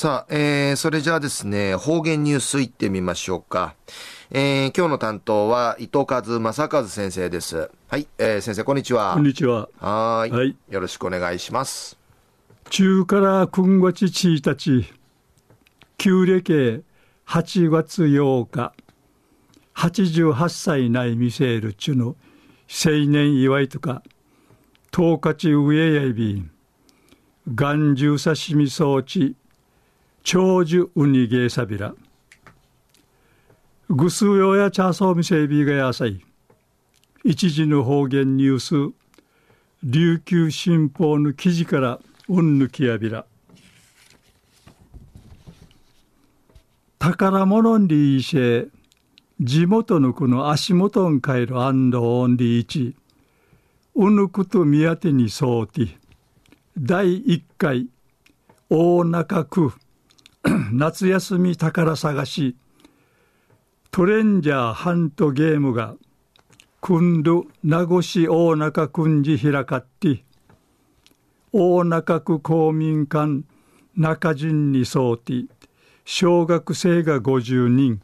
[0.00, 3.74] さあ、えー、それじゃあですね、方言ニュースいってみましょうか。
[4.30, 7.68] えー、今日の担当は伊藤和正和先生です。
[7.88, 9.14] はい、えー、先生こんにちは。
[9.14, 9.68] こんにちは。
[9.80, 10.30] はい。
[10.30, 10.54] はい。
[10.70, 11.98] よろしくお願いします。
[12.70, 14.88] 中から今月1日、
[15.96, 16.84] 旧暦
[17.26, 18.72] 8月8日、
[19.74, 22.14] 88歳内見せるちゅの
[22.68, 24.04] 青年祝いとか、
[24.92, 26.52] 十勝上やいびん、
[27.52, 29.34] 眼中刺身装置、
[30.30, 31.94] 長寿ウニゲーサビラ、
[33.88, 36.20] ぐすうよやチャーソーミセイビーがやさい、
[37.24, 38.58] 一時の方言ニュー
[38.90, 38.94] ス、
[39.82, 43.24] 琉球新報の記事からうんぬきやびら。
[46.98, 48.66] 宝物んりいしえ、
[49.40, 52.94] 地元のこの足元んかえる安藤オンリーチ、
[53.94, 55.96] うぬくと見当てにそうて、
[56.78, 57.88] 第一回、
[58.68, 59.72] 大中区、
[60.72, 62.56] 夏休み宝探し、
[63.90, 65.94] トレンジャーハントゲームが、
[66.80, 70.24] くんる名護市大中くんじ開かって、
[71.52, 73.42] 大中区公民館
[73.96, 75.44] 中陣にそうて、
[76.04, 78.00] 小学生が50人、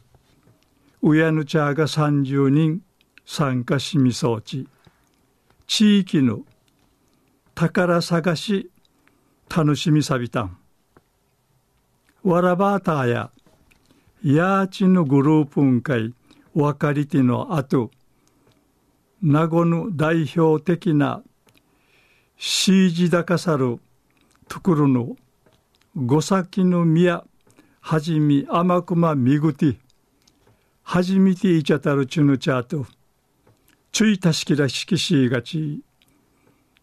[1.01, 2.81] 親の茶が30人。
[3.25, 4.67] 参加しみそうち、
[5.65, 6.41] 地域の
[7.55, 8.69] 宝探し
[9.49, 10.57] 楽しみさびたん。
[12.25, 13.29] わらばたや、
[14.23, 16.11] やーちのグループんかい、
[16.55, 17.91] わかりてのあと、
[19.21, 21.21] 名護の代表的な、
[22.35, 23.77] しいじだかさる、
[24.47, 25.15] ところの、
[25.95, 27.23] ごさきの宮、
[27.79, 29.77] はじみ甘くまみぐて、
[30.81, 32.87] はじみていちゃたるちぬちゃと、
[33.91, 35.81] ちゅいたしきらしきしがち、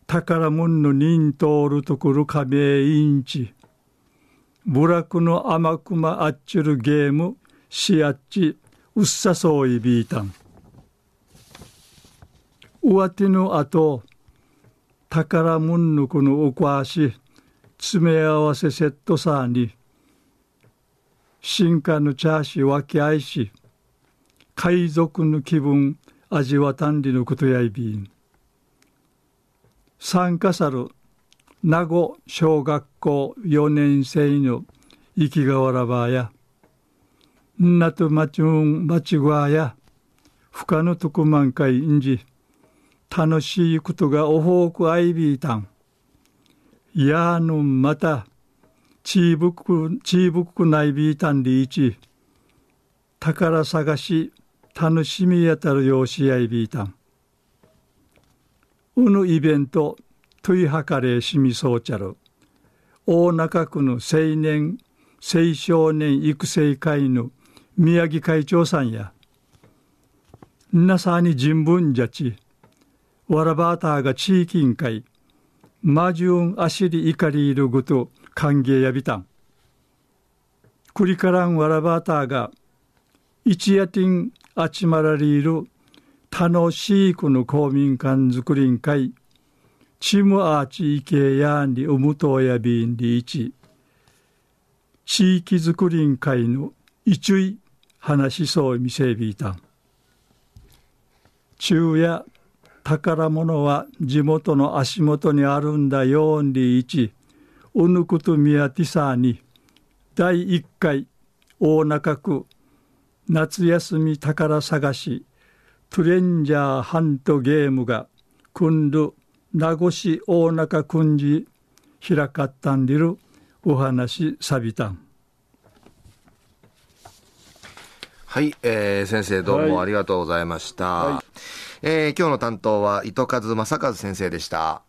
[0.06, 3.52] 宝物の人通るところかめいんち、
[4.66, 7.36] 部落の甘くまあっちゅるゲーム、
[7.68, 8.56] しあっち、
[8.94, 10.32] うっさそういびいたん。
[12.82, 14.02] うわてのあと、
[15.08, 17.12] 宝物のこのおこわし、
[17.78, 19.72] 詰め合わせセットさに、
[21.40, 23.50] 進化のチャーシー分け合いし、
[24.54, 25.98] 海賊の気分
[26.30, 28.08] 味わたんりのことやいびん。
[29.98, 30.88] 参加さる
[31.64, 34.64] 名護小学校4年生の
[35.16, 36.32] 生きがわらばや、
[37.56, 39.76] なとまちゅんまちぐわや、
[40.50, 42.18] ふかのとこまんかいんじ、
[43.16, 45.68] 楽しいことがおほうくあいびいたん。
[46.94, 48.26] やのまた、
[49.04, 51.96] ちいぶく、ちいぶくないびいたんりいち、
[53.20, 54.32] 宝探し、
[54.74, 56.94] 楽しみやたるようしやいびいたん。
[58.96, 59.96] うぬイベント、
[60.42, 62.16] といはかれしみそうちゃる。
[63.06, 64.78] 大中区の青年、
[65.22, 67.30] 青少年育成会の
[67.76, 69.12] 宮城会長さんや、
[70.72, 72.36] なさに人文じゃち、
[73.28, 75.04] わらばたが地域委員会、
[75.80, 79.26] マジュンアシリイカリールぐと歓迎やびたん。
[80.92, 82.50] クリカランわらばたが、
[83.44, 85.64] 一夜ティンあちまらりいる
[86.30, 89.12] 楽しいこの公民館づくりん会、
[90.04, 93.52] チムアーチイケヤンリウムトヤビンリイチ、
[95.06, 96.72] 地域づくりん会の
[97.04, 97.58] 一位
[98.00, 99.62] 話しそう見せびいたん。
[101.56, 102.24] 昼夜
[102.82, 107.12] 宝物は地元の足元にあるんだよんりいち、
[107.72, 109.40] うぬくとみやてさに、
[110.16, 111.06] 第一回
[111.60, 112.44] 大中区
[113.28, 115.24] 夏休み宝探し
[115.90, 118.08] トレンジャーハントゲームが
[118.52, 119.14] くんる
[119.54, 121.46] 名護市大中くんじ
[122.06, 123.18] 開かったんりる
[123.64, 124.98] お話さびたん。
[128.24, 130.84] はい、えー、先生どうもありがとうございました。
[130.86, 131.24] はいはい、
[131.82, 134.80] えー、今日の担当は糸数正和先生でした。